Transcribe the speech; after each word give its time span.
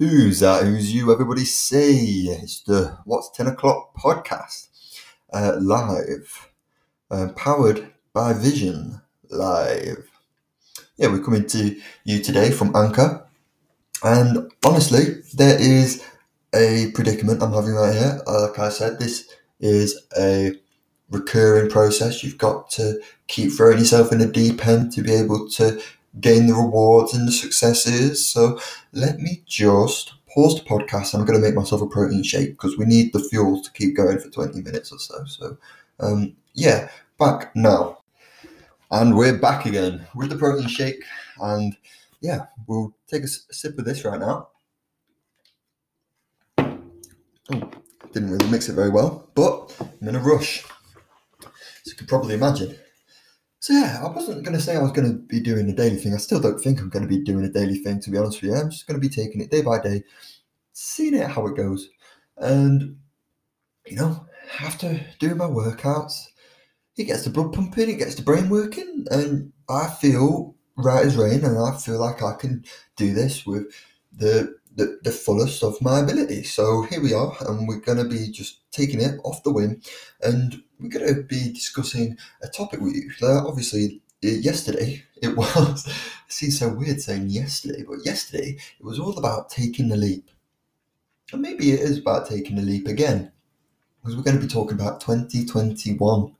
Who's 0.00 0.40
that? 0.40 0.64
Who's 0.64 0.92
you? 0.92 1.12
Everybody 1.12 1.44
say 1.44 1.92
it's 1.92 2.62
the 2.62 2.98
What's 3.04 3.30
10 3.30 3.46
O'Clock 3.46 3.94
podcast 3.96 4.66
uh, 5.32 5.56
live, 5.60 6.50
uh, 7.12 7.28
powered 7.36 7.92
by 8.12 8.32
Vision 8.32 9.00
Live. 9.30 10.10
Yeah, 10.96 11.12
we're 11.12 11.22
coming 11.22 11.46
to 11.46 11.80
you 12.02 12.20
today 12.20 12.50
from 12.50 12.74
Anchor. 12.74 13.24
And 14.02 14.50
honestly, 14.66 15.22
there 15.32 15.60
is 15.60 16.04
a 16.52 16.90
predicament 16.96 17.40
I'm 17.40 17.52
having 17.52 17.74
right 17.74 17.94
here. 17.94 18.20
Uh, 18.26 18.48
like 18.48 18.58
I 18.58 18.70
said, 18.70 18.98
this 18.98 19.28
is 19.60 20.08
a 20.18 20.54
recurring 21.08 21.70
process. 21.70 22.24
You've 22.24 22.38
got 22.38 22.68
to 22.70 23.00
keep 23.28 23.52
throwing 23.52 23.78
yourself 23.78 24.10
in 24.10 24.18
the 24.18 24.26
deep 24.26 24.66
end 24.66 24.90
to 24.94 25.02
be 25.02 25.12
able 25.12 25.48
to 25.50 25.80
gain 26.20 26.46
the 26.46 26.54
rewards 26.54 27.14
and 27.14 27.26
the 27.26 27.32
successes. 27.32 28.26
So 28.26 28.60
let 28.92 29.18
me 29.18 29.42
just 29.46 30.14
pause 30.32 30.56
the 30.56 30.68
podcast. 30.68 31.14
I'm 31.14 31.24
going 31.24 31.40
to 31.40 31.44
make 31.44 31.54
myself 31.54 31.82
a 31.82 31.86
protein 31.86 32.22
shake 32.22 32.50
because 32.50 32.76
we 32.76 32.84
need 32.84 33.12
the 33.12 33.20
fuel 33.20 33.62
to 33.62 33.70
keep 33.72 33.96
going 33.96 34.18
for 34.18 34.28
20 34.28 34.60
minutes 34.62 34.92
or 34.92 34.98
so. 34.98 35.24
So, 35.24 35.56
um, 36.00 36.36
yeah, 36.54 36.88
back 37.18 37.54
now. 37.54 37.98
And 38.90 39.16
we're 39.16 39.38
back 39.38 39.66
again 39.66 40.06
with 40.14 40.30
the 40.30 40.36
protein 40.36 40.68
shake. 40.68 41.02
And 41.40 41.76
yeah, 42.20 42.46
we'll 42.66 42.94
take 43.08 43.24
a 43.24 43.28
sip 43.28 43.78
of 43.78 43.84
this 43.84 44.04
right 44.04 44.20
now. 44.20 44.48
Oh, 46.58 47.70
didn't 48.12 48.30
really 48.30 48.48
mix 48.48 48.68
it 48.68 48.74
very 48.74 48.90
well, 48.90 49.28
but 49.34 49.74
I'm 50.00 50.08
in 50.08 50.16
a 50.16 50.20
rush. 50.20 50.64
So 51.42 51.48
you 51.86 51.94
can 51.94 52.06
probably 52.06 52.34
imagine. 52.34 52.76
So 53.64 53.72
yeah, 53.72 54.02
I 54.04 54.10
wasn't 54.10 54.42
going 54.42 54.54
to 54.54 54.62
say 54.62 54.76
I 54.76 54.82
was 54.82 54.92
going 54.92 55.10
to 55.10 55.16
be 55.16 55.40
doing 55.40 55.70
a 55.70 55.72
daily 55.72 55.96
thing. 55.96 56.12
I 56.12 56.18
still 56.18 56.38
don't 56.38 56.60
think 56.60 56.80
I'm 56.80 56.90
going 56.90 57.02
to 57.02 57.08
be 57.08 57.24
doing 57.24 57.46
a 57.46 57.48
daily 57.48 57.76
thing, 57.78 57.98
to 58.00 58.10
be 58.10 58.18
honest 58.18 58.42
with 58.42 58.50
you. 58.50 58.56
I'm 58.58 58.68
just 58.68 58.86
going 58.86 59.00
to 59.00 59.08
be 59.08 59.08
taking 59.08 59.40
it 59.40 59.50
day 59.50 59.62
by 59.62 59.80
day, 59.80 60.02
seeing 60.74 61.14
it 61.14 61.30
how 61.30 61.46
it 61.46 61.56
goes, 61.56 61.88
and 62.36 62.98
you 63.86 63.96
know, 63.96 64.26
after 64.60 65.00
doing 65.18 65.38
my 65.38 65.46
workouts, 65.46 66.26
it 66.98 67.04
gets 67.04 67.24
the 67.24 67.30
blood 67.30 67.54
pumping, 67.54 67.88
it 67.88 67.96
gets 67.96 68.16
the 68.16 68.22
brain 68.22 68.50
working, 68.50 69.06
and 69.10 69.50
I 69.70 69.88
feel 69.88 70.54
right 70.76 71.06
as 71.06 71.16
rain, 71.16 71.42
and 71.42 71.58
I 71.58 71.74
feel 71.78 71.98
like 71.98 72.22
I 72.22 72.34
can 72.34 72.66
do 72.96 73.14
this 73.14 73.46
with 73.46 73.72
the 74.12 74.58
the, 74.76 74.98
the 75.04 75.10
fullest 75.10 75.62
of 75.62 75.80
my 75.80 76.00
ability. 76.00 76.42
So 76.42 76.82
here 76.82 77.00
we 77.00 77.14
are, 77.14 77.34
and 77.48 77.66
we're 77.66 77.80
going 77.80 77.96
to 77.96 78.04
be 78.04 78.30
just 78.30 78.70
taking 78.72 79.00
it 79.00 79.18
off 79.24 79.42
the 79.42 79.54
whim, 79.54 79.80
and 80.20 80.62
we're 80.84 81.00
going 81.00 81.14
to 81.14 81.22
be 81.22 81.52
discussing 81.52 82.16
a 82.42 82.48
topic 82.48 82.80
with 82.80 82.94
you. 82.94 83.10
Obviously, 83.22 84.02
uh, 84.24 84.28
yesterday 84.28 85.02
it 85.22 85.28
was. 85.36 85.86
it 85.86 85.92
seems 86.28 86.58
so 86.58 86.68
weird 86.68 87.00
saying 87.00 87.30
yesterday, 87.30 87.84
but 87.88 88.04
yesterday 88.04 88.56
it 88.78 88.84
was 88.84 88.98
all 88.98 89.16
about 89.18 89.50
taking 89.50 89.88
the 89.88 89.96
leap, 89.96 90.30
and 91.32 91.40
maybe 91.40 91.72
it 91.72 91.80
is 91.80 91.98
about 91.98 92.28
taking 92.28 92.56
the 92.56 92.62
leap 92.62 92.86
again, 92.86 93.32
because 94.02 94.16
we're 94.16 94.22
going 94.22 94.36
to 94.38 94.42
be 94.42 94.52
talking 94.52 94.78
about 94.78 95.00
2021. 95.00 96.34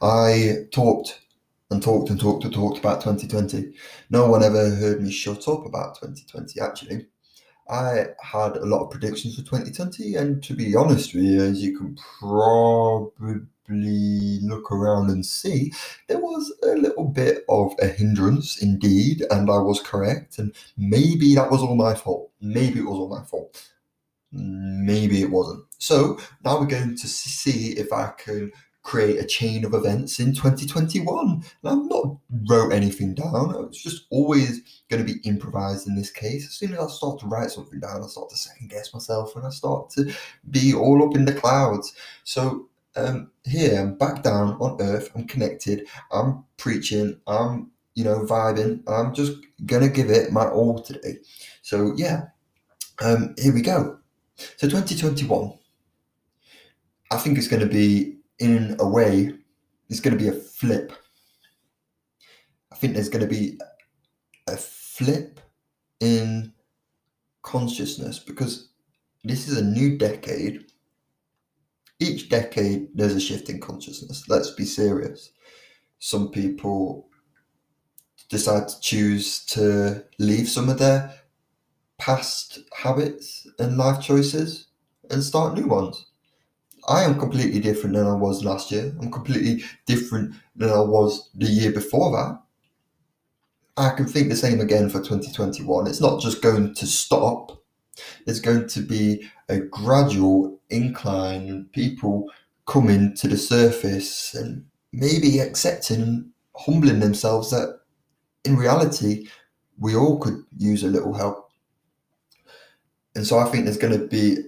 I 0.00 0.66
talked 0.72 1.20
and 1.70 1.82
talked 1.82 2.10
and 2.10 2.20
talked 2.20 2.44
and 2.44 2.52
talked 2.52 2.78
about 2.78 3.00
2020. 3.00 3.72
No 4.10 4.28
one 4.28 4.42
ever 4.42 4.70
heard 4.70 5.02
me 5.02 5.10
shut 5.10 5.48
up 5.48 5.64
about 5.66 5.96
2020, 6.00 6.60
actually. 6.60 7.06
I 7.68 8.06
had 8.20 8.56
a 8.56 8.66
lot 8.66 8.84
of 8.84 8.90
predictions 8.90 9.36
for 9.36 9.42
2020, 9.42 10.16
and 10.16 10.42
to 10.42 10.54
be 10.54 10.76
honest 10.76 11.14
with 11.14 11.24
you, 11.24 11.40
as 11.40 11.62
you 11.62 11.76
can 11.78 11.96
probably 12.20 13.46
look 13.68 14.70
around 14.72 15.10
and 15.10 15.24
see, 15.24 15.72
there 16.08 16.18
was 16.18 16.52
a 16.62 16.74
little 16.74 17.04
bit 17.04 17.44
of 17.48 17.74
a 17.80 17.86
hindrance 17.86 18.62
indeed, 18.62 19.24
and 19.30 19.50
I 19.50 19.58
was 19.58 19.80
correct. 19.80 20.38
And 20.38 20.54
maybe 20.76 21.34
that 21.34 21.50
was 21.50 21.62
all 21.62 21.76
my 21.76 21.94
fault. 21.94 22.30
Maybe 22.40 22.80
it 22.80 22.86
was 22.86 22.98
all 22.98 23.08
my 23.08 23.24
fault. 23.24 23.70
Maybe 24.32 25.22
it 25.22 25.30
wasn't. 25.30 25.64
So 25.78 26.18
now 26.44 26.58
we're 26.58 26.66
going 26.66 26.96
to 26.96 27.08
see 27.08 27.72
if 27.72 27.92
I 27.92 28.12
can 28.18 28.50
create 28.82 29.20
a 29.20 29.26
chain 29.26 29.64
of 29.64 29.74
events 29.74 30.18
in 30.18 30.34
2021. 30.34 31.26
And 31.28 31.42
I've 31.64 31.88
not 31.88 32.16
wrote 32.48 32.72
anything 32.72 33.14
down. 33.14 33.54
It's 33.68 33.82
just 33.82 34.06
always 34.10 34.60
going 34.90 35.06
to 35.06 35.12
be 35.12 35.20
improvised 35.28 35.86
in 35.86 35.94
this 35.94 36.10
case. 36.10 36.46
As 36.46 36.54
soon 36.54 36.72
as 36.72 36.80
I 36.80 36.86
start 36.88 37.20
to 37.20 37.26
write 37.26 37.50
something 37.50 37.78
down, 37.78 38.02
I 38.02 38.06
start 38.06 38.30
to 38.30 38.36
second 38.36 38.70
guess 38.70 38.92
myself 38.92 39.36
and 39.36 39.46
I 39.46 39.50
start 39.50 39.90
to 39.90 40.12
be 40.50 40.74
all 40.74 41.06
up 41.06 41.14
in 41.14 41.26
the 41.26 41.34
clouds. 41.34 41.94
So 42.24 42.68
um, 42.96 43.30
here 43.44 43.80
I'm 43.80 43.96
back 43.96 44.22
down 44.22 44.56
on 44.60 44.80
earth. 44.80 45.10
I'm 45.14 45.26
connected. 45.26 45.86
I'm 46.10 46.44
preaching. 46.56 47.20
I'm 47.26 47.70
you 47.94 48.04
know 48.04 48.24
vibing. 48.24 48.82
I'm 48.88 49.14
just 49.14 49.32
gonna 49.66 49.88
give 49.88 50.10
it 50.10 50.32
my 50.32 50.46
all 50.46 50.80
today. 50.80 51.18
So 51.62 51.92
yeah, 51.96 52.26
um, 53.00 53.34
here 53.38 53.54
we 53.54 53.62
go. 53.62 53.98
So 54.56 54.68
2021. 54.68 55.58
I 57.10 57.18
think 57.18 57.36
it's 57.36 57.48
to 57.60 57.66
be 57.66 58.16
in 58.38 58.74
a 58.80 58.88
way, 58.88 59.34
it's 59.90 60.00
to 60.16 60.22
be 60.22 60.28
a 60.28 60.32
flip. 60.32 60.92
I 62.72 62.76
think 62.76 62.94
there's 62.94 63.10
to 63.20 63.26
be 63.26 63.58
a 64.48 64.56
flip 64.56 65.40
in 66.00 66.54
consciousness 67.42 68.18
because 68.18 68.70
this 69.24 69.46
is 69.46 69.58
a 69.58 69.64
new 69.64 69.98
decade. 69.98 70.71
Each 72.02 72.28
decade, 72.28 72.88
there's 72.94 73.14
a 73.14 73.20
shift 73.20 73.48
in 73.48 73.60
consciousness. 73.60 74.28
Let's 74.28 74.50
be 74.50 74.64
serious. 74.64 75.30
Some 76.00 76.32
people 76.32 77.08
decide 78.28 78.66
to 78.66 78.80
choose 78.80 79.44
to 79.46 80.04
leave 80.18 80.48
some 80.48 80.68
of 80.68 80.80
their 80.80 81.14
past 81.98 82.58
habits 82.76 83.46
and 83.60 83.76
life 83.76 84.02
choices 84.02 84.66
and 85.10 85.22
start 85.22 85.54
new 85.54 85.68
ones. 85.68 86.06
I 86.88 87.04
am 87.04 87.20
completely 87.20 87.60
different 87.60 87.94
than 87.94 88.08
I 88.08 88.14
was 88.14 88.44
last 88.44 88.72
year. 88.72 88.92
I'm 89.00 89.12
completely 89.12 89.62
different 89.86 90.34
than 90.56 90.70
I 90.70 90.80
was 90.80 91.30
the 91.36 91.46
year 91.46 91.70
before 91.70 92.10
that. 92.16 92.42
I 93.76 93.94
can 93.94 94.06
think 94.06 94.28
the 94.28 94.34
same 94.34 94.60
again 94.60 94.88
for 94.88 94.98
2021. 94.98 95.86
It's 95.86 96.00
not 96.00 96.20
just 96.20 96.42
going 96.42 96.74
to 96.74 96.86
stop. 96.86 97.61
There's 98.24 98.40
going 98.40 98.68
to 98.68 98.80
be 98.80 99.28
a 99.48 99.58
gradual 99.58 100.60
incline 100.70 101.48
and 101.48 101.72
people 101.72 102.30
coming 102.66 103.14
to 103.16 103.28
the 103.28 103.36
surface 103.36 104.34
and 104.34 104.64
maybe 104.92 105.38
accepting 105.40 106.02
and 106.02 106.30
humbling 106.56 107.00
themselves 107.00 107.50
that 107.50 107.80
in 108.44 108.56
reality 108.56 109.28
we 109.78 109.96
all 109.96 110.18
could 110.18 110.44
use 110.56 110.82
a 110.82 110.88
little 110.88 111.14
help. 111.14 111.50
And 113.14 113.26
so 113.26 113.38
I 113.38 113.44
think 113.44 113.64
there's 113.64 113.78
going 113.78 113.98
to 113.98 114.06
be 114.06 114.38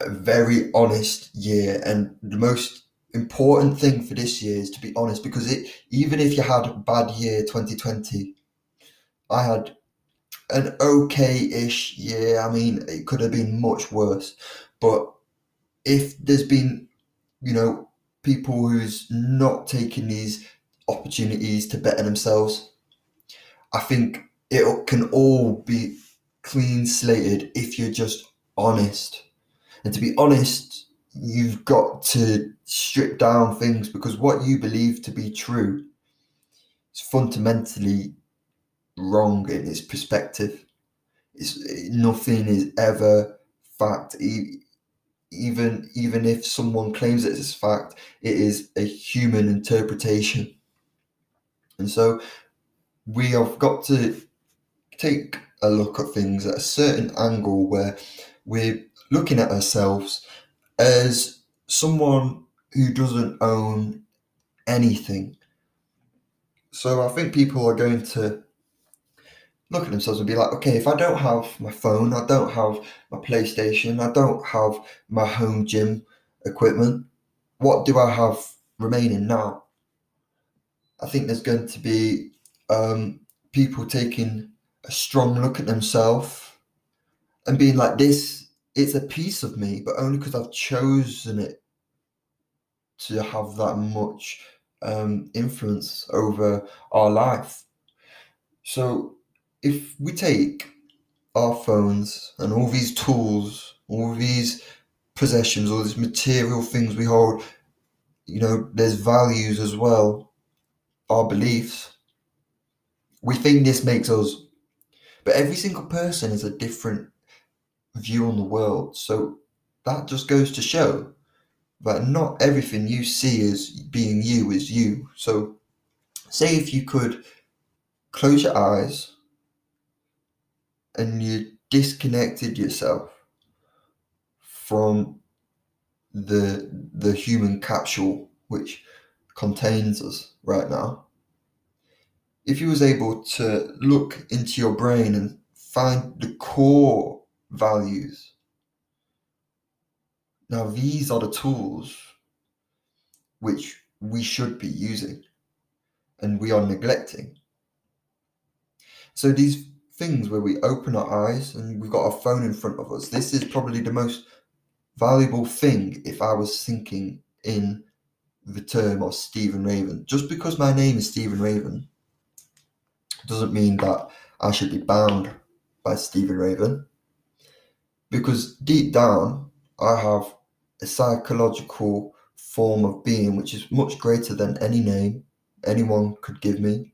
a 0.00 0.10
very 0.10 0.70
honest 0.74 1.34
year. 1.34 1.80
And 1.84 2.16
the 2.22 2.36
most 2.36 2.84
important 3.12 3.78
thing 3.78 4.02
for 4.02 4.14
this 4.14 4.42
year 4.42 4.58
is 4.58 4.70
to 4.70 4.80
be 4.80 4.92
honest 4.96 5.22
because 5.22 5.50
it 5.50 5.68
even 5.90 6.20
if 6.20 6.36
you 6.36 6.42
had 6.42 6.66
a 6.66 6.74
bad 6.74 7.10
year 7.12 7.42
2020, 7.42 8.34
I 9.30 9.42
had 9.44 9.76
an 10.50 10.76
okay-ish 10.80 11.96
year. 11.98 12.40
I 12.40 12.52
mean, 12.52 12.84
it 12.88 13.06
could 13.06 13.20
have 13.20 13.32
been 13.32 13.60
much 13.60 13.90
worse. 13.90 14.36
But 14.80 15.10
if 15.84 16.18
there's 16.18 16.46
been, 16.46 16.88
you 17.42 17.52
know, 17.52 17.88
people 18.22 18.68
who's 18.68 19.06
not 19.10 19.66
taking 19.66 20.08
these 20.08 20.48
opportunities 20.88 21.66
to 21.68 21.78
better 21.78 22.02
themselves, 22.02 22.72
I 23.72 23.80
think 23.80 24.20
it 24.50 24.86
can 24.86 25.08
all 25.10 25.62
be 25.66 25.98
clean 26.42 26.86
slated 26.86 27.50
if 27.54 27.78
you're 27.78 27.90
just 27.90 28.24
honest. 28.56 29.24
And 29.84 29.92
to 29.92 30.00
be 30.00 30.14
honest, 30.16 30.86
you've 31.14 31.64
got 31.64 32.02
to 32.02 32.52
strip 32.64 33.18
down 33.18 33.56
things 33.56 33.88
because 33.88 34.16
what 34.16 34.44
you 34.44 34.58
believe 34.58 35.02
to 35.02 35.10
be 35.10 35.30
true 35.30 35.84
is 36.94 37.00
fundamentally 37.00 38.14
wrong 38.96 39.48
in 39.50 39.66
its 39.66 39.80
perspective. 39.80 40.64
It's, 41.34 41.58
nothing 41.90 42.46
is 42.46 42.72
ever 42.78 43.38
fact. 43.78 44.16
Even 44.20 45.90
even 45.94 46.24
if 46.24 46.46
someone 46.46 46.92
claims 46.92 47.24
it 47.24 47.32
as 47.32 47.52
fact, 47.52 47.96
it 48.22 48.36
is 48.36 48.70
a 48.76 48.84
human 48.84 49.48
interpretation. 49.48 50.54
And 51.78 51.90
so 51.90 52.20
we 53.06 53.30
have 53.30 53.58
got 53.58 53.84
to 53.86 54.20
take 54.96 55.38
a 55.60 55.68
look 55.68 55.98
at 55.98 56.10
things 56.10 56.46
at 56.46 56.54
a 56.54 56.60
certain 56.60 57.10
angle 57.18 57.68
where 57.68 57.96
we're 58.44 58.84
looking 59.10 59.40
at 59.40 59.50
ourselves 59.50 60.24
as 60.78 61.40
someone 61.66 62.44
who 62.72 62.92
doesn't 62.92 63.38
own 63.40 64.02
anything. 64.68 65.36
So 66.70 67.02
I 67.02 67.08
think 67.08 67.34
people 67.34 67.66
are 67.66 67.74
going 67.74 68.04
to 68.06 68.43
look 69.74 69.84
at 69.84 69.90
themselves 69.90 70.20
and 70.20 70.26
be 70.26 70.34
like, 70.34 70.52
okay, 70.54 70.76
if 70.76 70.86
I 70.88 70.96
don't 70.96 71.18
have 71.18 71.60
my 71.60 71.70
phone, 71.70 72.14
I 72.14 72.24
don't 72.26 72.50
have 72.52 72.78
my 73.10 73.18
PlayStation, 73.18 74.00
I 74.00 74.12
don't 74.12 74.44
have 74.46 74.78
my 75.08 75.26
home 75.26 75.66
gym 75.66 76.06
equipment, 76.46 77.06
what 77.58 77.84
do 77.84 77.98
I 77.98 78.10
have 78.10 78.38
remaining 78.78 79.26
now? 79.26 79.64
I 81.00 81.08
think 81.08 81.26
there's 81.26 81.42
going 81.42 81.66
to 81.66 81.78
be 81.78 82.30
um, 82.70 83.20
people 83.52 83.86
taking 83.86 84.50
a 84.84 84.92
strong 84.92 85.40
look 85.40 85.60
at 85.60 85.66
themselves 85.66 86.50
and 87.46 87.58
being 87.58 87.76
like 87.76 87.98
this 87.98 88.48
it's 88.74 88.94
a 88.94 89.00
piece 89.00 89.42
of 89.42 89.56
me 89.56 89.80
but 89.84 89.94
only 89.98 90.18
because 90.18 90.34
i've 90.34 90.52
chosen 90.52 91.38
it 91.38 91.62
to 92.98 93.22
have 93.22 93.56
that 93.56 93.76
much 93.76 94.40
um, 94.82 95.30
influence 95.34 96.08
over 96.12 96.66
our 96.92 97.10
life 97.10 97.62
so 98.62 99.16
if 99.64 99.98
we 100.00 100.12
take 100.12 100.68
our 101.34 101.54
phones 101.54 102.34
and 102.38 102.52
all 102.52 102.68
these 102.68 102.94
tools 102.94 103.74
all 103.88 104.14
these 104.14 104.62
possessions 105.16 105.70
all 105.70 105.82
these 105.82 105.96
material 105.96 106.62
things 106.62 106.94
we 106.96 107.04
hold 107.04 107.42
you 108.26 108.40
know 108.40 108.70
there's 108.74 108.94
values 108.94 109.58
as 109.58 109.76
well 109.76 110.32
our 111.10 111.26
beliefs 111.26 111.96
we 113.22 113.34
think 113.34 113.64
this 113.64 113.84
makes 113.84 114.10
us 114.10 114.44
but 115.24 115.34
every 115.34 115.56
single 115.56 115.86
person 115.86 116.30
is 116.30 116.44
a 116.44 116.56
different 116.56 117.08
view 117.96 118.28
on 118.28 118.36
the 118.36 118.44
world. 118.44 118.96
So 118.96 119.38
that 119.84 120.06
just 120.06 120.28
goes 120.28 120.52
to 120.52 120.62
show 120.62 121.12
that 121.80 122.06
not 122.06 122.40
everything 122.40 122.86
you 122.86 123.04
see 123.04 123.50
as 123.50 123.70
being 123.70 124.22
you 124.22 124.50
is 124.50 124.70
you. 124.70 125.08
So, 125.16 125.56
say 126.30 126.56
if 126.56 126.72
you 126.72 126.84
could 126.84 127.24
close 128.12 128.42
your 128.42 128.56
eyes 128.56 129.13
and 130.96 131.22
you 131.22 131.52
disconnected 131.70 132.58
yourself 132.58 133.10
from 134.40 135.18
the 136.12 136.70
the 136.94 137.12
human 137.12 137.60
capsule 137.60 138.30
which 138.48 138.84
contains 139.34 140.00
us 140.02 140.34
right 140.44 140.70
now 140.70 141.04
if 142.46 142.60
you 142.60 142.68
was 142.68 142.82
able 142.82 143.24
to 143.24 143.74
look 143.80 144.24
into 144.30 144.60
your 144.60 144.76
brain 144.76 145.14
and 145.14 145.38
find 145.54 146.20
the 146.20 146.34
core 146.34 147.20
values 147.50 148.34
now 150.48 150.68
these 150.68 151.10
are 151.10 151.18
the 151.18 151.30
tools 151.32 151.96
which 153.40 153.82
we 154.00 154.22
should 154.22 154.58
be 154.58 154.68
using 154.68 155.22
and 156.20 156.40
we 156.40 156.50
are 156.50 156.66
neglecting. 156.66 157.36
So 159.14 159.32
these 159.32 159.66
things 159.96 160.28
where 160.28 160.40
we 160.40 160.60
open 160.60 160.96
our 160.96 161.28
eyes 161.28 161.54
and 161.54 161.80
we've 161.80 161.90
got 161.90 162.04
our 162.04 162.20
phone 162.20 162.44
in 162.44 162.54
front 162.54 162.78
of 162.78 162.90
us 162.92 163.08
this 163.08 163.32
is 163.32 163.44
probably 163.44 163.80
the 163.80 163.92
most 163.92 164.26
valuable 164.96 165.44
thing 165.44 166.02
if 166.04 166.20
i 166.20 166.32
was 166.32 166.64
thinking 166.64 167.20
in 167.44 167.82
the 168.46 168.60
term 168.60 169.02
of 169.02 169.14
stephen 169.14 169.64
raven 169.64 170.04
just 170.06 170.28
because 170.28 170.58
my 170.58 170.72
name 170.72 170.96
is 170.98 171.10
stephen 171.10 171.40
raven 171.40 171.88
doesn't 173.26 173.52
mean 173.52 173.76
that 173.78 174.08
I 174.40 174.50
should 174.50 174.70
be 174.70 174.78
bound 174.78 175.30
by 175.82 175.94
Stephen 175.94 176.36
Raven. 176.36 176.86
Because 178.10 178.56
deep 178.56 178.92
down, 178.92 179.50
I 179.80 179.96
have 179.96 180.34
a 180.82 180.86
psychological 180.86 182.14
form 182.36 182.84
of 182.84 183.04
being 183.04 183.36
which 183.36 183.54
is 183.54 183.70
much 183.70 183.98
greater 183.98 184.34
than 184.34 184.58
any 184.62 184.80
name 184.80 185.24
anyone 185.64 186.16
could 186.20 186.40
give 186.40 186.60
me. 186.60 186.92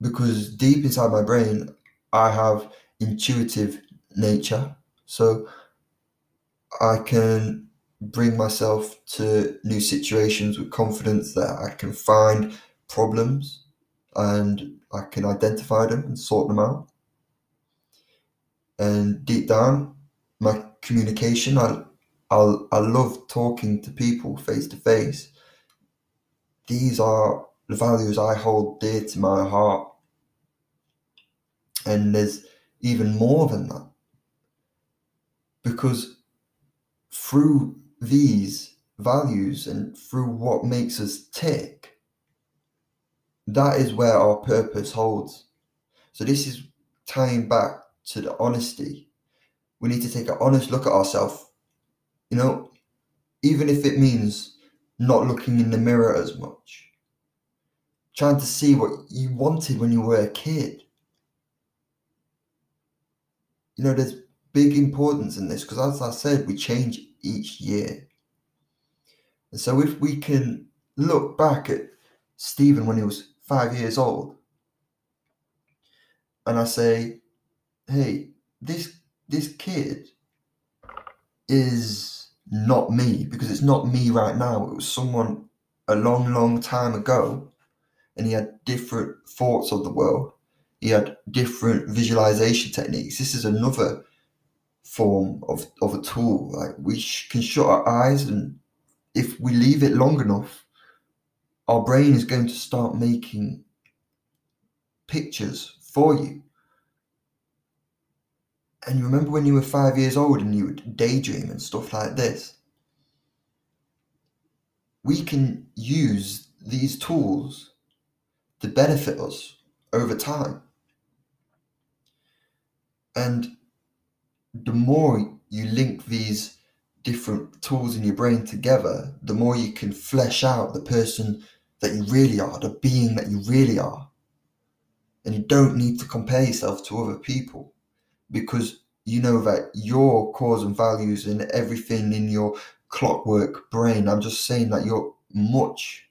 Because 0.00 0.54
deep 0.54 0.84
inside 0.84 1.10
my 1.10 1.22
brain, 1.22 1.68
I 2.12 2.30
have 2.30 2.72
intuitive 3.00 3.80
nature. 4.14 4.76
So 5.06 5.48
I 6.80 6.98
can 6.98 7.68
bring 8.00 8.36
myself 8.36 9.04
to 9.06 9.58
new 9.64 9.80
situations 9.80 10.58
with 10.58 10.70
confidence 10.70 11.34
that 11.34 11.58
I 11.58 11.74
can 11.74 11.92
find 11.92 12.52
problems 12.88 13.64
and 14.14 14.78
I 14.92 15.02
can 15.10 15.24
identify 15.24 15.86
them 15.86 16.04
and 16.04 16.18
sort 16.18 16.48
them 16.48 16.58
out. 16.58 16.88
And 18.78 19.24
deep 19.24 19.48
down, 19.48 19.96
my 20.40 20.62
communication, 20.82 21.56
I, 21.56 21.82
I, 22.30 22.56
I 22.72 22.78
love 22.78 23.26
talking 23.28 23.82
to 23.82 23.90
people 23.90 24.36
face 24.36 24.66
to 24.68 24.76
face. 24.76 25.30
These 26.68 27.00
are 27.00 27.46
the 27.68 27.76
values 27.76 28.18
I 28.18 28.34
hold 28.34 28.80
dear 28.80 29.04
to 29.04 29.18
my 29.18 29.48
heart. 29.48 29.88
And 31.84 32.14
there's 32.14 32.44
even 32.80 33.16
more 33.16 33.48
than 33.48 33.68
that. 33.68 33.88
Because 35.62 36.16
through 37.12 37.76
these 38.00 38.76
values 38.98 39.66
and 39.66 39.96
through 39.96 40.30
what 40.30 40.64
makes 40.64 41.00
us 41.00 41.28
tick, 41.32 41.98
that 43.46 43.78
is 43.80 43.94
where 43.94 44.14
our 44.14 44.36
purpose 44.36 44.92
holds. 44.92 45.44
So 46.12 46.24
this 46.24 46.46
is 46.46 46.62
tying 47.06 47.48
back 47.48 47.72
to 48.06 48.20
the 48.20 48.36
honesty. 48.38 49.08
We 49.80 49.88
need 49.88 50.02
to 50.02 50.12
take 50.12 50.28
an 50.28 50.38
honest 50.40 50.70
look 50.70 50.86
at 50.86 50.92
ourselves. 50.92 51.46
You 52.30 52.38
know, 52.38 52.70
even 53.42 53.68
if 53.68 53.84
it 53.84 53.98
means 53.98 54.56
not 54.98 55.26
looking 55.26 55.60
in 55.60 55.70
the 55.70 55.78
mirror 55.78 56.16
as 56.16 56.38
much. 56.38 56.85
Trying 58.16 58.38
to 58.38 58.46
see 58.46 58.74
what 58.74 58.90
you 59.10 59.34
wanted 59.34 59.78
when 59.78 59.92
you 59.92 60.00
were 60.00 60.20
a 60.22 60.30
kid. 60.30 60.82
You 63.76 63.84
know, 63.84 63.92
there's 63.92 64.14
big 64.52 64.76
importance 64.76 65.36
in 65.36 65.48
this 65.48 65.62
because, 65.62 65.78
as 65.78 66.00
I 66.00 66.10
said, 66.10 66.46
we 66.46 66.56
change 66.56 66.98
each 67.22 67.60
year. 67.60 68.08
And 69.52 69.60
so, 69.60 69.80
if 69.82 70.00
we 70.00 70.16
can 70.16 70.66
look 70.96 71.36
back 71.36 71.68
at 71.68 71.82
Stephen 72.36 72.86
when 72.86 72.96
he 72.96 73.02
was 73.02 73.34
five 73.42 73.76
years 73.76 73.98
old 73.98 74.36
and 76.46 76.58
I 76.58 76.64
say, 76.64 77.20
hey, 77.86 78.30
this 78.62 78.96
this 79.28 79.54
kid 79.56 80.08
is 81.48 82.28
not 82.50 82.90
me 82.90 83.26
because 83.28 83.50
it's 83.50 83.62
not 83.62 83.88
me 83.88 84.10
right 84.10 84.36
now. 84.36 84.68
It 84.68 84.76
was 84.76 84.88
someone 84.88 85.48
a 85.88 85.96
long, 85.96 86.32
long 86.32 86.60
time 86.60 86.94
ago, 86.94 87.52
and 88.16 88.26
he 88.26 88.32
had 88.32 88.64
different 88.64 89.16
thoughts 89.28 89.72
of 89.72 89.84
the 89.84 89.92
world. 89.92 90.32
He 90.80 90.88
had 90.90 91.16
different 91.30 91.88
visualization 91.90 92.72
techniques. 92.72 93.18
This 93.18 93.34
is 93.34 93.44
another 93.44 94.04
form 94.84 95.42
of, 95.48 95.66
of 95.82 95.94
a 95.94 96.02
tool. 96.02 96.50
Like 96.52 96.76
we 96.78 96.98
sh- 96.98 97.28
can 97.28 97.40
shut 97.40 97.66
our 97.66 97.86
eyes, 97.88 98.24
and 98.24 98.58
if 99.14 99.38
we 99.40 99.52
leave 99.52 99.82
it 99.82 99.92
long 99.92 100.20
enough, 100.20 100.64
our 101.68 101.82
brain 101.82 102.14
is 102.14 102.24
going 102.24 102.46
to 102.46 102.54
start 102.54 102.94
making 102.94 103.64
pictures 105.06 105.76
for 105.92 106.14
you. 106.14 106.42
And 108.86 108.98
you 108.98 109.04
remember 109.04 109.30
when 109.30 109.46
you 109.46 109.54
were 109.54 109.62
five 109.62 109.98
years 109.98 110.16
old 110.16 110.40
and 110.40 110.54
you 110.54 110.66
would 110.66 110.96
daydream 110.96 111.50
and 111.50 111.60
stuff 111.60 111.92
like 111.92 112.14
this? 112.14 112.54
We 115.02 115.22
can 115.22 115.66
use 115.74 116.48
these 116.64 116.98
tools 116.98 117.72
to 118.60 118.68
benefit 118.68 119.20
us 119.20 119.56
over 119.92 120.16
time. 120.16 120.62
And 123.14 123.56
the 124.54 124.72
more 124.72 125.38
you 125.48 125.66
link 125.66 126.06
these 126.06 126.58
different 127.02 127.62
tools 127.62 127.96
in 127.96 128.02
your 128.02 128.14
brain 128.14 128.44
together, 128.44 129.14
the 129.22 129.34
more 129.34 129.56
you 129.56 129.72
can 129.72 129.92
flesh 129.92 130.44
out 130.44 130.74
the 130.74 130.80
person 130.80 131.42
that 131.80 131.94
you 131.94 132.04
really 132.04 132.40
are, 132.40 132.58
the 132.58 132.70
being 132.82 133.14
that 133.16 133.28
you 133.28 133.40
really 133.46 133.78
are. 133.78 134.08
And 135.24 135.34
you 135.34 135.42
don't 135.42 135.76
need 135.76 135.98
to 136.00 136.06
compare 136.06 136.42
yourself 136.42 136.84
to 136.86 137.02
other 137.02 137.18
people 137.18 137.72
because 138.30 138.80
you 139.04 139.20
know 139.22 139.40
that 139.42 139.70
your 139.74 140.32
cause 140.32 140.64
and 140.64 140.76
values 140.76 141.26
and 141.26 141.42
everything 141.52 142.12
in 142.12 142.28
your 142.28 142.56
clockwork 142.88 143.70
brain, 143.70 144.08
I'm 144.08 144.20
just 144.20 144.44
saying 144.44 144.70
that 144.70 144.84
you're 144.84 145.14
much, 145.32 146.05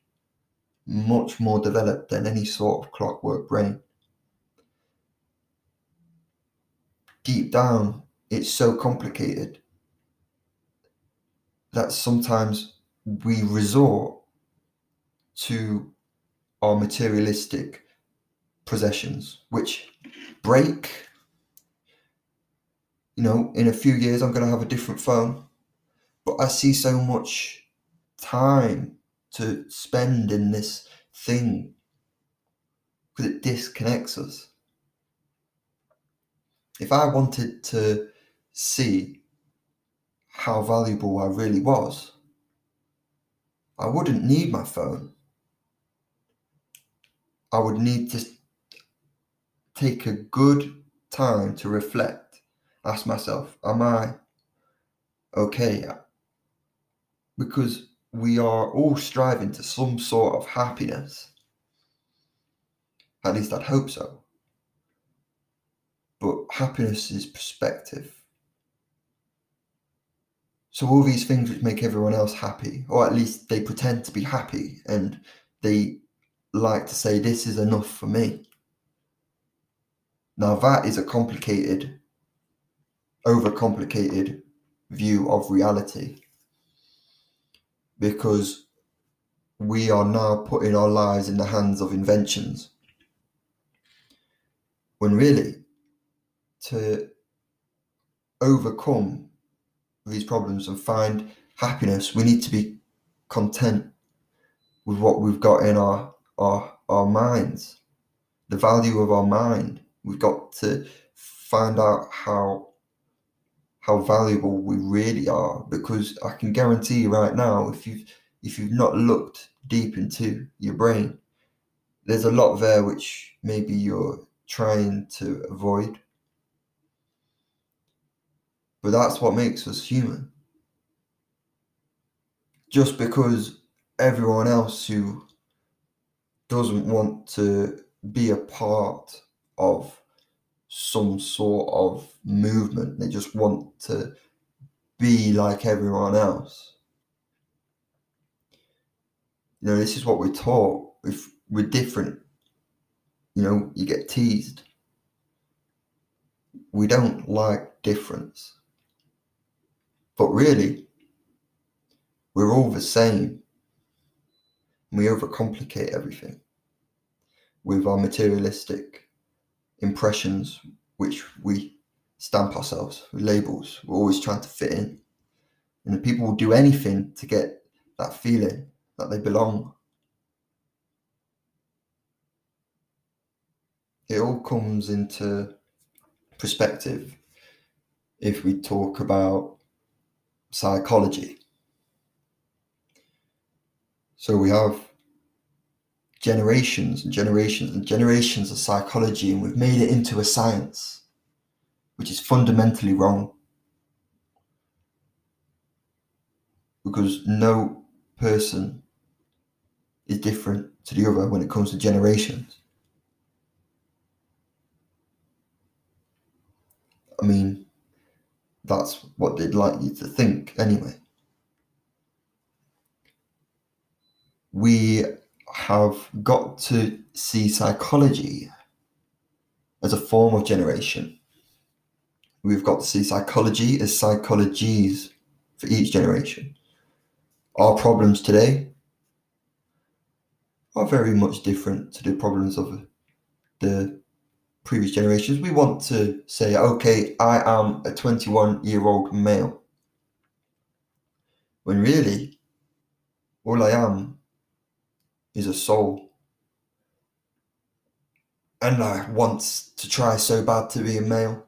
much 0.88 1.39
more 1.39 1.60
developed 1.60 2.10
than 2.10 2.27
any 2.27 2.46
sort 2.46 2.86
of 2.86 2.92
clockwork 2.92 3.48
brain. 3.48 3.80
Deep 7.24 7.51
down, 7.51 8.04
it's 8.30 8.51
so 8.51 8.75
complicated 8.75 9.60
that 11.74 11.92
sometimes 11.92 12.74
we 13.06 13.42
resort 13.44 14.20
to 15.36 15.92
our 16.62 16.80
materialistic 16.80 17.84
possessions, 18.65 19.42
which 19.50 19.89
break. 20.42 21.08
You 23.15 23.24
know, 23.24 23.51
in 23.56 23.68
a 23.68 23.74
few 23.74 23.94
years, 23.94 24.22
I'm 24.22 24.32
going 24.32 24.46
to 24.46 24.51
have 24.51 24.62
a 24.62 24.65
different 24.65 25.00
phone, 25.00 25.46
but 26.25 26.36
I 26.38 26.48
see 26.48 26.74
so 26.74 27.00
much 27.00 27.63
time 28.18 28.98
to 29.36 29.65
spend 29.70 30.32
in 30.32 30.51
this 30.51 30.88
thing 31.13 31.74
because 33.15 33.32
it 33.32 33.44
disconnects 33.44 34.18
us. 34.18 34.50
If 36.80 36.92
I 36.92 37.06
wanted 37.06 37.63
to 37.65 38.10
see 38.51 39.22
how 40.27 40.62
valuable 40.62 41.20
I 41.20 41.27
really 41.27 41.62
was, 41.62 42.12
I 43.80 43.88
wouldn't 43.88 44.24
need 44.24 44.51
my 44.51 44.63
phone. 44.63 45.13
I 47.51 47.60
would 47.60 47.77
need 47.77 48.12
to 48.12 48.25
take 49.75 50.06
a 50.06 50.13
good 50.13 50.84
time 51.12 51.56
to 51.58 51.70
reflect 51.70 52.25
ask 52.86 53.06
myself, 53.06 53.58
am 53.63 53.82
I 53.82 54.13
okay? 55.36 55.84
Because 57.38 57.88
we 58.15 58.39
are 58.39 58.72
all 58.72 58.95
striving 58.95 59.51
to 59.51 59.63
some 59.63 60.00
sort 60.00 60.36
of 60.36 60.48
happiness. 60.48 61.31
At 63.25 63.36
least 63.36 63.51
I'd 63.51 63.63
hope 63.63 63.89
so. 63.89 64.22
But 66.22 66.36
happiness 66.51 67.12
is 67.12 67.25
perspective. 67.25 68.13
So 70.72 70.88
all 70.88 71.03
these 71.03 71.25
things 71.25 71.50
which 71.50 71.62
make 71.62 71.84
everyone 71.84 72.13
else 72.13 72.34
happy, 72.34 72.86
or 72.89 73.05
at 73.05 73.15
least 73.15 73.50
they 73.50 73.62
pretend 73.62 74.05
to 74.05 74.12
be 74.12 74.24
happy 74.24 74.81
and 74.88 75.19
they 75.62 76.00
like 76.53 76.88
to 76.88 76.95
say 76.95 77.19
this 77.19 77.48
is 77.48 77.57
enough 77.57 77.88
for 77.88 78.07
me. 78.07 78.45
Now 80.38 80.55
that 80.55 80.86
is 80.86 80.98
a 80.98 81.03
complicated, 81.03 82.00
overcomplicated 83.25 84.41
view 84.91 85.29
of 85.29 85.50
reality 85.50 86.25
because 87.99 88.65
we 89.59 89.89
are 89.89 90.05
now 90.05 90.43
putting 90.47 90.75
our 90.75 90.89
lives 90.89 91.29
in 91.29 91.37
the 91.37 91.45
hands 91.45 91.81
of 91.81 91.91
inventions. 91.91 92.71
When 94.97 95.15
really, 95.15 95.63
to 96.63 97.09
overcome 98.41 99.29
these 100.05 100.23
problems 100.23 100.67
and 100.67 100.79
find 100.79 101.31
happiness, 101.55 102.15
we 102.15 102.23
need 102.23 102.41
to 102.43 102.51
be 102.51 102.77
content 103.29 103.87
with 104.85 104.99
what 104.99 105.21
we've 105.21 105.39
got 105.39 105.63
in 105.63 105.77
our 105.77 106.13
our 106.37 106.77
our 106.89 107.05
minds, 107.05 107.79
the 108.49 108.57
value 108.57 108.99
of 108.99 109.11
our 109.11 109.25
mind. 109.25 109.81
We've 110.03 110.19
got 110.19 110.51
to 110.53 110.85
find 111.13 111.79
out 111.79 112.09
how 112.11 112.69
how 113.86 114.00
valuable 114.00 114.58
we 114.62 114.77
really 114.77 115.27
are 115.27 115.65
because 115.70 116.18
I 116.25 116.32
can 116.32 116.54
guarantee 116.54 117.01
you 117.01 117.10
right 117.10 117.36
now 117.36 117.70
if 117.70 117.86
you've 117.86 118.04
if 118.44 118.58
you've 118.58 118.72
not 118.72 118.96
looked 118.96 119.50
deep 119.68 119.98
into 119.98 120.48
your 120.60 120.74
brain 120.74 121.18
there's 122.06 122.25
a 122.25 122.32
lot 122.32 122.58
there 122.58 122.84
which 122.84 123.34
maybe 123.44 123.74
you're 123.74 124.20
trying 124.48 125.08
to 125.08 125.44
avoid. 125.50 126.00
But 128.82 128.92
that's 128.92 129.20
what 129.20 129.34
makes 129.34 129.68
us 129.68 129.84
human. 129.84 130.32
Just 132.70 132.98
because 132.98 133.62
everyone 133.98 134.48
else 134.48 134.86
who 134.86 135.25
doesn't 136.48 136.86
want 136.86 137.27
to 137.27 137.80
be 138.12 138.30
a 138.30 138.38
part 138.38 139.20
of 139.58 140.00
some 140.77 141.17
sort 141.22 141.70
of 141.72 142.05
movement. 142.25 143.00
They 143.00 143.08
just 143.08 143.34
want 143.34 143.79
to 143.84 144.12
be 145.00 145.32
like 145.32 145.65
everyone 145.65 146.17
else. 146.17 146.74
You 149.62 149.70
know, 149.70 149.77
this 149.77 149.96
is 149.96 150.05
what 150.05 150.20
we're 150.20 150.34
taught. 150.34 150.91
If 151.05 151.32
we're 151.50 151.65
different, 151.65 152.20
you 153.36 153.44
know, 153.44 153.72
you 153.74 153.86
get 153.86 154.10
teased. 154.10 154.63
We 156.74 156.88
don't 156.88 157.29
like 157.29 157.82
difference. 157.82 158.60
But 160.17 160.27
really, 160.27 160.88
we're 162.34 162.53
all 162.53 162.70
the 162.70 162.82
same. 162.82 163.39
We 164.91 165.05
overcomplicate 165.05 165.96
everything 165.96 166.41
with 167.63 167.88
our 167.88 167.98
materialistic 167.98 169.04
impressions 169.79 170.62
which 170.98 171.24
we 171.41 171.77
stamp 172.17 172.55
ourselves 172.55 173.08
with 173.12 173.24
labels. 173.24 173.82
We're 173.86 173.98
always 173.98 174.20
trying 174.20 174.41
to 174.41 174.48
fit 174.48 174.72
in. 174.72 175.00
And 175.86 176.03
people 176.03 176.25
will 176.25 176.36
do 176.36 176.53
anything 176.53 177.13
to 177.17 177.25
get 177.25 177.63
that 178.00 178.13
feeling 178.13 178.67
that 178.98 179.10
they 179.10 179.20
belong. 179.20 179.74
It 184.10 184.20
all 184.20 184.39
comes 184.39 184.89
into 184.89 185.55
perspective 186.38 187.15
if 188.20 188.44
we 188.44 188.62
talk 188.62 189.00
about 189.00 189.58
psychology. 190.51 191.39
So 194.15 194.38
we 194.38 194.50
have 194.50 194.79
generations 196.25 197.05
and 197.05 197.13
generations 197.13 197.75
and 197.75 197.86
generations 197.86 198.50
of 198.50 198.58
psychology, 198.58 199.32
and 199.32 199.44
we've 199.44 199.55
made 199.55 199.79
it 199.79 199.91
into 199.91 200.20
a 200.20 200.24
science, 200.24 201.03
which 201.98 202.10
is 202.10 202.20
fundamentally 202.20 202.94
wrong. 202.94 203.32
Because 206.84 207.22
no 207.27 207.84
person 208.17 208.82
is 210.08 210.20
different 210.20 210.72
to 210.86 210.96
the 210.96 211.05
other 211.05 211.27
when 211.29 211.44
it 211.44 211.50
comes 211.50 211.70
to 211.70 211.77
generations. 211.77 212.58
I 217.22 217.25
mean, 217.27 217.67
that's 218.63 219.05
what 219.17 219.38
they'd 219.38 219.53
like 219.53 219.79
you 219.79 219.94
to 219.94 220.08
think 220.08 220.55
anyway. 220.58 220.96
We 224.51 225.05
have 225.55 226.09
got 226.21 226.57
to 226.57 227.00
see 227.13 227.47
psychology 227.47 228.50
as 229.81 229.93
a 229.93 229.97
form 229.97 230.35
of 230.35 230.45
generation. 230.45 231.17
We've 232.43 232.63
got 232.63 232.81
to 232.81 232.85
see 232.85 233.03
psychology 233.03 233.79
as 233.79 233.97
psychologies 233.97 235.12
for 235.57 235.67
each 235.67 235.93
generation. 235.93 236.55
Our 237.55 237.77
problems 237.77 238.21
today 238.21 238.67
are 240.75 240.85
very 240.85 241.15
much 241.15 241.41
different 241.43 241.93
to 241.93 242.03
the 242.03 242.17
problems 242.17 242.57
of 242.57 242.85
the 243.62 244.01
previous 244.65 244.91
generations. 244.91 245.39
We 245.39 245.51
want 245.51 245.81
to 245.83 246.21
say, 246.27 246.57
okay, 246.57 247.15
I 247.21 247.41
am 247.50 247.81
a 247.85 247.93
21 247.93 248.62
year 248.65 248.85
old 248.85 249.15
male. 249.15 249.62
When 251.63 251.79
really, 251.79 252.39
all 253.45 253.63
I 253.63 253.69
am 253.71 254.19
is 255.36 255.48
a 255.48 255.54
soul. 255.54 256.10
And 258.62 258.82
I 258.82 259.08
want 259.12 259.42
to 259.77 259.89
try 259.89 260.18
so 260.18 260.44
bad 260.44 260.70
to 260.72 260.80
be 260.80 260.98
a 260.98 261.01
male. 261.01 261.46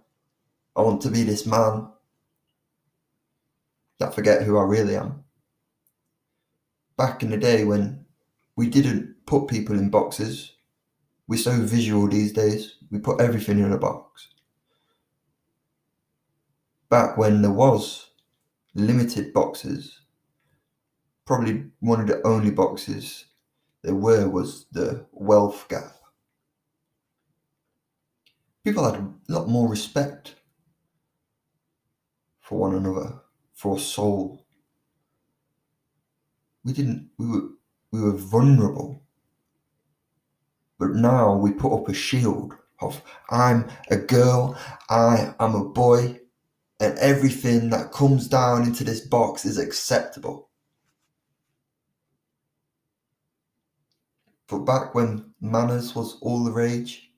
I 0.75 0.81
want 0.81 1.01
to 1.01 1.09
be 1.09 1.23
this 1.23 1.47
man 1.47 1.87
that 3.97 4.13
forget 4.13 4.43
who 4.43 4.57
I 4.57 4.63
really 4.63 4.95
am. 4.95 5.23
Back 6.97 7.23
in 7.23 7.31
the 7.31 7.37
day 7.37 7.63
when 7.63 8.05
we 8.55 8.69
didn't 8.69 9.15
put 9.25 9.47
people 9.47 9.79
in 9.79 9.89
boxes, 9.89 10.53
we're 11.27 11.37
so 11.37 11.59
visual 11.61 12.07
these 12.07 12.33
days, 12.33 12.75
we 12.91 12.99
put 12.99 13.21
everything 13.21 13.59
in 13.59 13.71
a 13.71 13.77
box. 13.77 14.27
Back 16.89 17.17
when 17.17 17.41
there 17.41 17.51
was 17.51 18.11
limited 18.75 19.33
boxes, 19.33 20.01
probably 21.25 21.65
one 21.79 21.99
of 21.99 22.07
the 22.07 22.25
only 22.25 22.51
boxes 22.51 23.25
there 23.87 23.95
were 23.95 24.27
was 24.27 24.65
the 24.73 25.05
wealth 25.13 25.65
gap. 25.69 25.93
People 28.65 28.83
had 28.83 28.95
a 28.95 29.13
lot 29.29 29.47
more 29.47 29.69
respect 29.69 30.35
for 32.41 32.59
one 32.59 32.75
another, 32.75 33.21
for 33.53 33.77
a 33.77 33.79
soul. 33.79 34.45
We 36.65 36.73
didn't, 36.73 37.11
we 37.17 37.27
were, 37.27 37.47
we 37.91 38.01
were 38.01 38.11
vulnerable. 38.11 39.03
But 40.77 40.89
now 40.89 41.37
we 41.37 41.53
put 41.53 41.73
up 41.73 41.87
a 41.87 41.93
shield 41.93 42.55
of 42.81 43.01
I'm 43.29 43.69
a 43.89 43.95
girl, 43.95 44.59
I 44.89 45.33
am 45.39 45.55
a 45.55 45.63
boy, 45.63 46.19
and 46.81 46.99
everything 46.99 47.69
that 47.69 47.93
comes 47.93 48.27
down 48.27 48.63
into 48.63 48.83
this 48.83 48.99
box 48.99 49.45
is 49.45 49.57
acceptable. 49.57 50.46
But 54.47 54.59
back 54.59 54.95
when 54.95 55.33
manners 55.41 55.93
was 55.93 56.17
all 56.21 56.43
the 56.43 56.51
rage, 56.51 57.11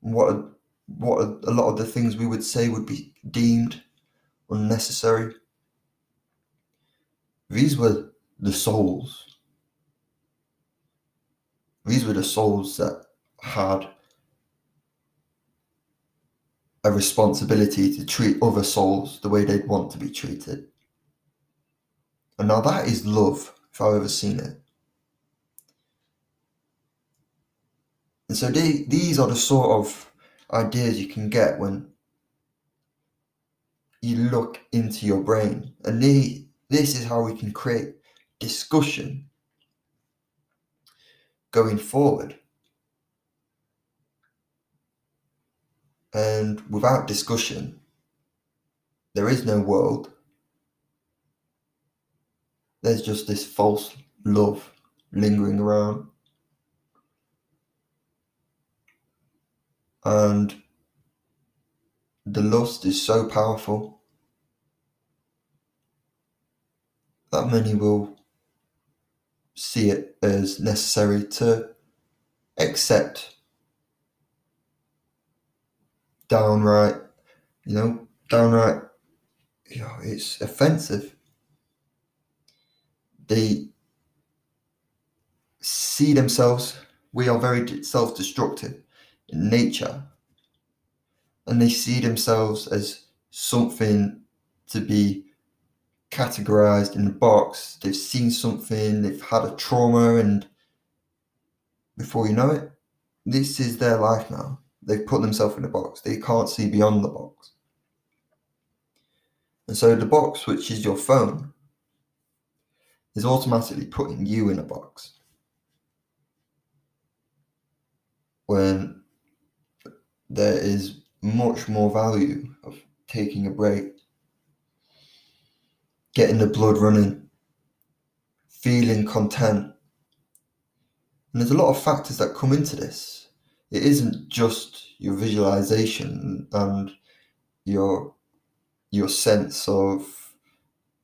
what 0.00 0.52
what 0.98 1.20
a 1.44 1.50
lot 1.50 1.70
of 1.70 1.78
the 1.78 1.86
things 1.86 2.16
we 2.16 2.26
would 2.26 2.44
say 2.44 2.68
would 2.68 2.86
be 2.86 3.14
deemed 3.30 3.82
unnecessary. 4.50 5.34
These 7.48 7.76
were 7.76 8.12
the 8.40 8.52
souls. 8.52 9.38
These 11.84 12.04
were 12.04 12.12
the 12.12 12.24
souls 12.24 12.76
that 12.76 13.04
had 13.40 13.88
a 16.84 16.90
responsibility 16.90 17.96
to 17.96 18.04
treat 18.04 18.42
other 18.42 18.64
souls 18.64 19.20
the 19.20 19.28
way 19.28 19.44
they'd 19.44 19.68
want 19.68 19.90
to 19.92 19.98
be 19.98 20.10
treated. 20.10 20.68
And 22.38 22.48
now 22.48 22.60
that 22.60 22.88
is 22.88 23.06
love, 23.06 23.54
if 23.72 23.80
I've 23.80 23.94
ever 23.94 24.08
seen 24.08 24.40
it. 24.40 24.61
And 28.32 28.38
so 28.38 28.48
they, 28.48 28.86
these 28.88 29.18
are 29.18 29.28
the 29.28 29.36
sort 29.36 29.78
of 29.78 30.10
ideas 30.50 30.98
you 30.98 31.06
can 31.06 31.28
get 31.28 31.58
when 31.58 31.88
you 34.00 34.30
look 34.30 34.58
into 34.72 35.04
your 35.04 35.20
brain. 35.20 35.74
And 35.84 36.02
the, 36.02 36.46
this 36.70 36.98
is 36.98 37.04
how 37.04 37.20
we 37.20 37.36
can 37.36 37.52
create 37.52 37.96
discussion 38.38 39.28
going 41.50 41.76
forward. 41.76 42.38
And 46.14 46.62
without 46.70 47.06
discussion, 47.06 47.80
there 49.12 49.28
is 49.28 49.44
no 49.44 49.60
world. 49.60 50.10
There's 52.80 53.02
just 53.02 53.26
this 53.26 53.44
false 53.44 53.94
love 54.24 54.72
lingering 55.12 55.60
around. 55.60 56.06
And 60.04 60.62
the 62.26 62.42
lust 62.42 62.84
is 62.84 63.00
so 63.00 63.28
powerful 63.28 64.00
that 67.30 67.46
many 67.50 67.74
will 67.74 68.16
see 69.54 69.90
it 69.90 70.16
as 70.22 70.60
necessary 70.60 71.24
to 71.24 71.70
accept 72.58 73.36
downright, 76.28 76.96
you 77.64 77.74
know, 77.74 78.08
downright, 78.28 78.82
you 79.70 79.80
know, 79.80 79.96
it's 80.02 80.40
offensive. 80.40 81.14
They 83.26 83.68
see 85.60 86.12
themselves, 86.12 86.76
we 87.12 87.28
are 87.28 87.38
very 87.38 87.82
self 87.82 88.16
destructive 88.16 88.82
nature, 89.32 90.02
and 91.46 91.60
they 91.60 91.68
see 91.68 92.00
themselves 92.00 92.68
as 92.68 93.06
something 93.30 94.20
to 94.68 94.80
be 94.80 95.24
categorized 96.10 96.94
in 96.94 97.06
a 97.06 97.10
box. 97.10 97.78
They've 97.82 97.96
seen 97.96 98.30
something, 98.30 99.02
they've 99.02 99.22
had 99.22 99.44
a 99.44 99.56
trauma, 99.56 100.16
and 100.16 100.46
before 101.96 102.28
you 102.28 102.34
know 102.34 102.50
it, 102.50 102.70
this 103.24 103.60
is 103.60 103.78
their 103.78 103.96
life 103.96 104.30
now. 104.30 104.58
They've 104.82 105.06
put 105.06 105.22
themselves 105.22 105.56
in 105.56 105.64
a 105.64 105.68
box. 105.68 106.00
They 106.00 106.16
can't 106.16 106.48
see 106.48 106.68
beyond 106.68 107.04
the 107.04 107.08
box. 107.08 107.52
And 109.68 109.76
so 109.76 109.94
the 109.94 110.06
box, 110.06 110.46
which 110.46 110.70
is 110.70 110.84
your 110.84 110.96
phone, 110.96 111.52
is 113.14 113.24
automatically 113.24 113.86
putting 113.86 114.26
you 114.26 114.50
in 114.50 114.58
a 114.58 114.62
box. 114.62 115.12
When 118.46 119.01
there 120.32 120.56
is 120.58 121.02
much 121.20 121.68
more 121.68 121.90
value 121.90 122.48
of 122.64 122.80
taking 123.06 123.46
a 123.46 123.50
break, 123.50 123.92
getting 126.14 126.38
the 126.38 126.46
blood 126.46 126.78
running, 126.78 127.28
feeling 128.48 129.06
content. 129.06 129.72
And 131.32 131.40
there's 131.40 131.50
a 131.50 131.56
lot 131.56 131.70
of 131.70 131.82
factors 131.82 132.16
that 132.18 132.34
come 132.34 132.52
into 132.52 132.76
this. 132.76 133.28
It 133.70 133.82
isn't 133.84 134.28
just 134.28 135.00
your 135.00 135.14
visualization 135.14 136.48
and 136.52 136.90
your 137.64 138.14
your 138.90 139.08
sense 139.08 139.66
of 139.68 140.34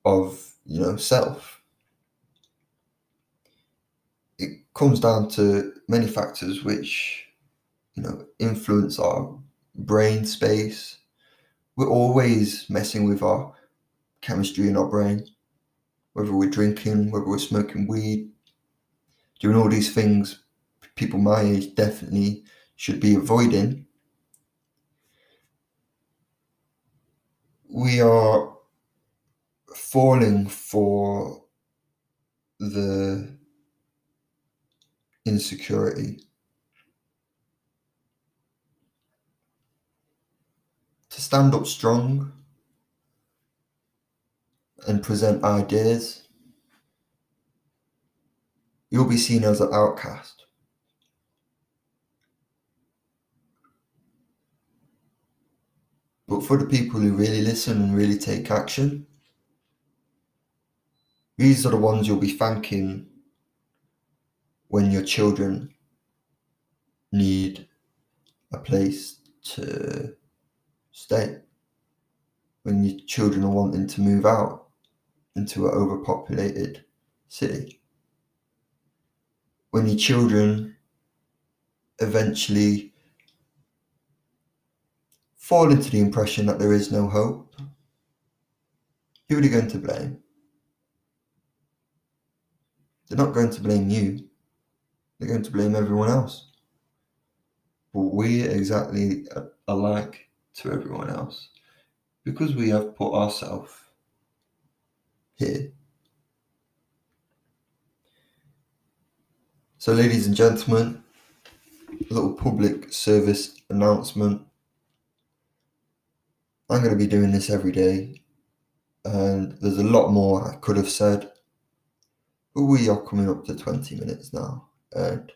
of 0.04 0.52
you 0.64 0.80
know 0.80 0.96
self. 0.96 1.62
It 4.38 4.60
comes 4.74 5.00
down 5.00 5.28
to 5.30 5.72
many 5.88 6.06
factors 6.06 6.62
which 6.62 7.27
you 7.98 8.04
know 8.04 8.26
influence 8.38 8.98
our 9.00 9.36
brain 9.74 10.24
space. 10.24 10.98
We're 11.76 11.90
always 11.90 12.70
messing 12.70 13.08
with 13.08 13.22
our 13.22 13.52
chemistry 14.20 14.68
in 14.68 14.76
our 14.76 14.86
brain, 14.86 15.26
whether 16.12 16.32
we're 16.32 16.50
drinking, 16.50 17.10
whether 17.10 17.26
we're 17.26 17.38
smoking 17.38 17.88
weed, 17.88 18.30
doing 19.40 19.56
all 19.56 19.68
these 19.68 19.92
things 19.92 20.44
people 20.94 21.18
my 21.18 21.40
age 21.40 21.74
definitely 21.74 22.44
should 22.76 23.00
be 23.00 23.14
avoiding. 23.14 23.86
We 27.68 28.00
are 28.00 28.56
falling 29.74 30.48
for 30.48 31.44
the 32.58 33.38
insecurity 35.24 36.27
to 41.18 41.24
stand 41.24 41.52
up 41.52 41.66
strong 41.66 42.32
and 44.86 45.02
present 45.02 45.42
ideas, 45.42 46.28
you'll 48.88 49.08
be 49.08 49.16
seen 49.16 49.42
as 49.42 49.60
an 49.60 49.68
outcast. 49.72 50.44
But 56.28 56.44
for 56.44 56.56
the 56.56 56.66
people 56.66 57.00
who 57.00 57.16
really 57.16 57.42
listen 57.42 57.82
and 57.82 57.96
really 57.96 58.16
take 58.16 58.48
action, 58.52 59.04
these 61.36 61.66
are 61.66 61.70
the 61.70 61.76
ones 61.78 62.06
you'll 62.06 62.20
be 62.20 62.38
thanking 62.38 63.08
when 64.68 64.92
your 64.92 65.02
children 65.02 65.74
need 67.10 67.66
a 68.52 68.58
place 68.58 69.16
to 69.56 70.14
stay, 70.98 71.36
when 72.64 72.82
your 72.82 72.98
children 73.06 73.44
are 73.44 73.50
wanting 73.50 73.86
to 73.86 74.00
move 74.00 74.26
out 74.26 74.66
into 75.36 75.68
an 75.68 75.72
overpopulated 75.72 76.84
city. 77.28 77.80
When 79.70 79.86
your 79.86 79.96
children 79.96 80.76
eventually 82.00 82.92
fall 85.36 85.70
into 85.70 85.88
the 85.88 86.00
impression 86.00 86.46
that 86.46 86.58
there 86.58 86.72
is 86.72 86.90
no 86.90 87.06
hope, 87.06 87.54
who 89.28 89.38
are 89.38 89.40
they 89.40 89.48
going 89.48 89.68
to 89.68 89.78
blame? 89.78 90.18
They're 93.06 93.24
not 93.24 93.34
going 93.34 93.50
to 93.50 93.60
blame 93.60 93.88
you, 93.88 94.28
they're 95.18 95.28
going 95.28 95.44
to 95.44 95.52
blame 95.52 95.76
everyone 95.76 96.10
else. 96.10 96.50
But 97.94 98.00
we're 98.00 98.50
exactly 98.50 99.26
alike 99.68 100.27
to 100.58 100.72
everyone 100.72 101.10
else 101.10 101.48
because 102.24 102.54
we 102.54 102.68
have 102.68 102.96
put 102.96 103.12
ourselves 103.14 103.72
here. 105.34 105.72
So, 109.78 109.92
ladies 109.92 110.26
and 110.26 110.34
gentlemen, 110.34 111.04
a 112.10 112.14
little 112.14 112.34
public 112.34 112.92
service 112.92 113.60
announcement. 113.70 114.42
I'm 116.70 116.82
going 116.82 116.90
to 116.90 116.98
be 116.98 117.06
doing 117.06 117.32
this 117.32 117.48
every 117.48 117.72
day, 117.72 118.22
and 119.04 119.52
there's 119.60 119.78
a 119.78 119.84
lot 119.84 120.10
more 120.10 120.46
I 120.46 120.56
could 120.56 120.76
have 120.76 120.90
said, 120.90 121.30
but 122.54 122.64
we 122.64 122.88
are 122.88 123.00
coming 123.00 123.30
up 123.30 123.44
to 123.46 123.56
20 123.56 123.96
minutes 123.96 124.32
now, 124.34 124.68
and 124.92 125.32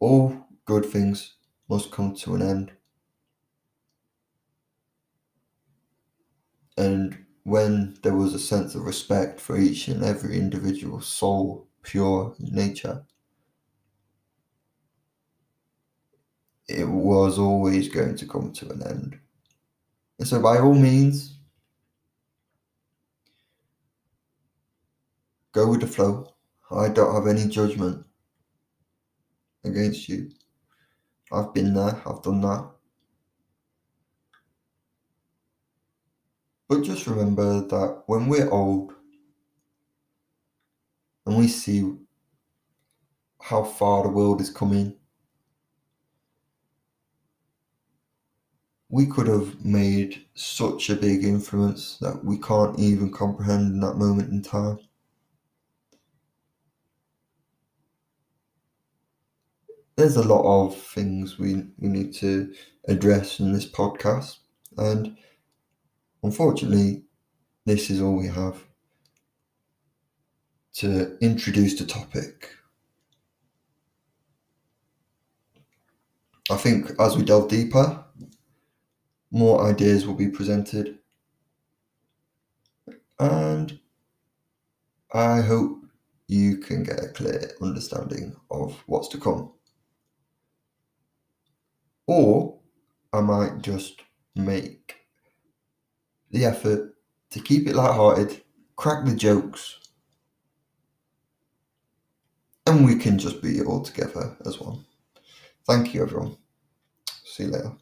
all 0.00 0.46
good 0.64 0.86
things 0.86 1.34
must 1.68 1.92
come 1.92 2.14
to 2.16 2.34
an 2.34 2.42
end. 2.42 2.72
And 6.78 7.26
when 7.42 7.98
there 8.02 8.14
was 8.14 8.34
a 8.34 8.38
sense 8.38 8.76
of 8.76 8.84
respect 8.84 9.40
for 9.40 9.58
each 9.58 9.88
and 9.88 10.04
every 10.04 10.38
individual 10.38 11.00
soul, 11.00 11.66
pure 11.82 12.36
nature, 12.38 13.04
it 16.68 16.88
was 16.88 17.36
always 17.36 17.88
going 17.88 18.14
to 18.16 18.26
come 18.26 18.52
to 18.52 18.70
an 18.70 18.82
end. 18.86 19.18
And 20.20 20.28
so, 20.28 20.40
by 20.40 20.58
all 20.58 20.74
means, 20.74 21.38
go 25.52 25.68
with 25.68 25.80
the 25.80 25.86
flow. 25.88 26.32
I 26.70 26.90
don't 26.90 27.14
have 27.14 27.26
any 27.26 27.48
judgment 27.48 28.06
against 29.64 30.08
you. 30.08 30.30
I've 31.32 31.52
been 31.52 31.74
there, 31.74 32.00
I've 32.06 32.22
done 32.22 32.40
that. 32.42 32.70
But 36.68 36.82
just 36.82 37.06
remember 37.06 37.66
that 37.66 38.02
when 38.06 38.28
we're 38.28 38.50
old 38.50 38.92
and 41.24 41.38
we 41.38 41.48
see 41.48 41.94
how 43.40 43.64
far 43.64 44.02
the 44.02 44.10
world 44.10 44.40
is 44.42 44.50
coming, 44.50 44.94
we 48.90 49.06
could 49.06 49.26
have 49.26 49.64
made 49.64 50.24
such 50.34 50.90
a 50.90 50.96
big 50.96 51.24
influence 51.24 51.98
that 52.00 52.24
we 52.24 52.38
can't 52.38 52.78
even 52.78 53.12
comprehend 53.12 53.72
in 53.72 53.80
that 53.80 53.96
moment 53.96 54.30
in 54.30 54.42
time. 54.42 54.78
There's 59.96 60.16
a 60.16 60.22
lot 60.22 60.44
of 60.44 60.76
things 60.76 61.38
we, 61.38 61.64
we 61.78 61.88
need 61.88 62.14
to 62.14 62.52
address 62.88 63.40
in 63.40 63.52
this 63.52 63.70
podcast, 63.70 64.36
and 64.76 65.16
unfortunately, 66.22 67.04
this 67.64 67.90
is 67.90 68.00
all 68.00 68.16
we 68.16 68.28
have 68.28 68.64
to 70.74 71.16
introduce 71.20 71.78
the 71.78 71.84
topic. 71.84 72.50
I 76.50 76.56
think 76.56 76.90
as 76.98 77.16
we 77.16 77.24
delve 77.24 77.48
deeper, 77.48 78.04
more 79.30 79.66
ideas 79.66 80.06
will 80.06 80.14
be 80.14 80.28
presented. 80.28 80.98
And 83.18 83.78
I 85.12 85.40
hope 85.40 85.84
you 86.28 86.58
can 86.58 86.84
get 86.84 87.02
a 87.02 87.08
clear 87.08 87.50
understanding 87.60 88.36
of 88.50 88.82
what's 88.86 89.08
to 89.08 89.18
come. 89.18 89.52
Or 92.06 92.58
I 93.12 93.20
might 93.20 93.62
just 93.62 94.02
make 94.34 94.97
the 96.30 96.44
effort 96.44 96.94
to 97.30 97.40
keep 97.40 97.66
it 97.66 97.74
light-hearted, 97.74 98.42
crack 98.76 99.04
the 99.04 99.14
jokes, 99.14 99.78
and 102.66 102.84
we 102.84 102.96
can 102.96 103.18
just 103.18 103.42
be 103.42 103.60
all 103.62 103.82
together 103.82 104.36
as 104.44 104.60
one. 104.60 104.84
Thank 105.66 105.94
you, 105.94 106.02
everyone. 106.02 106.36
See 107.24 107.44
you 107.44 107.50
later. 107.50 107.72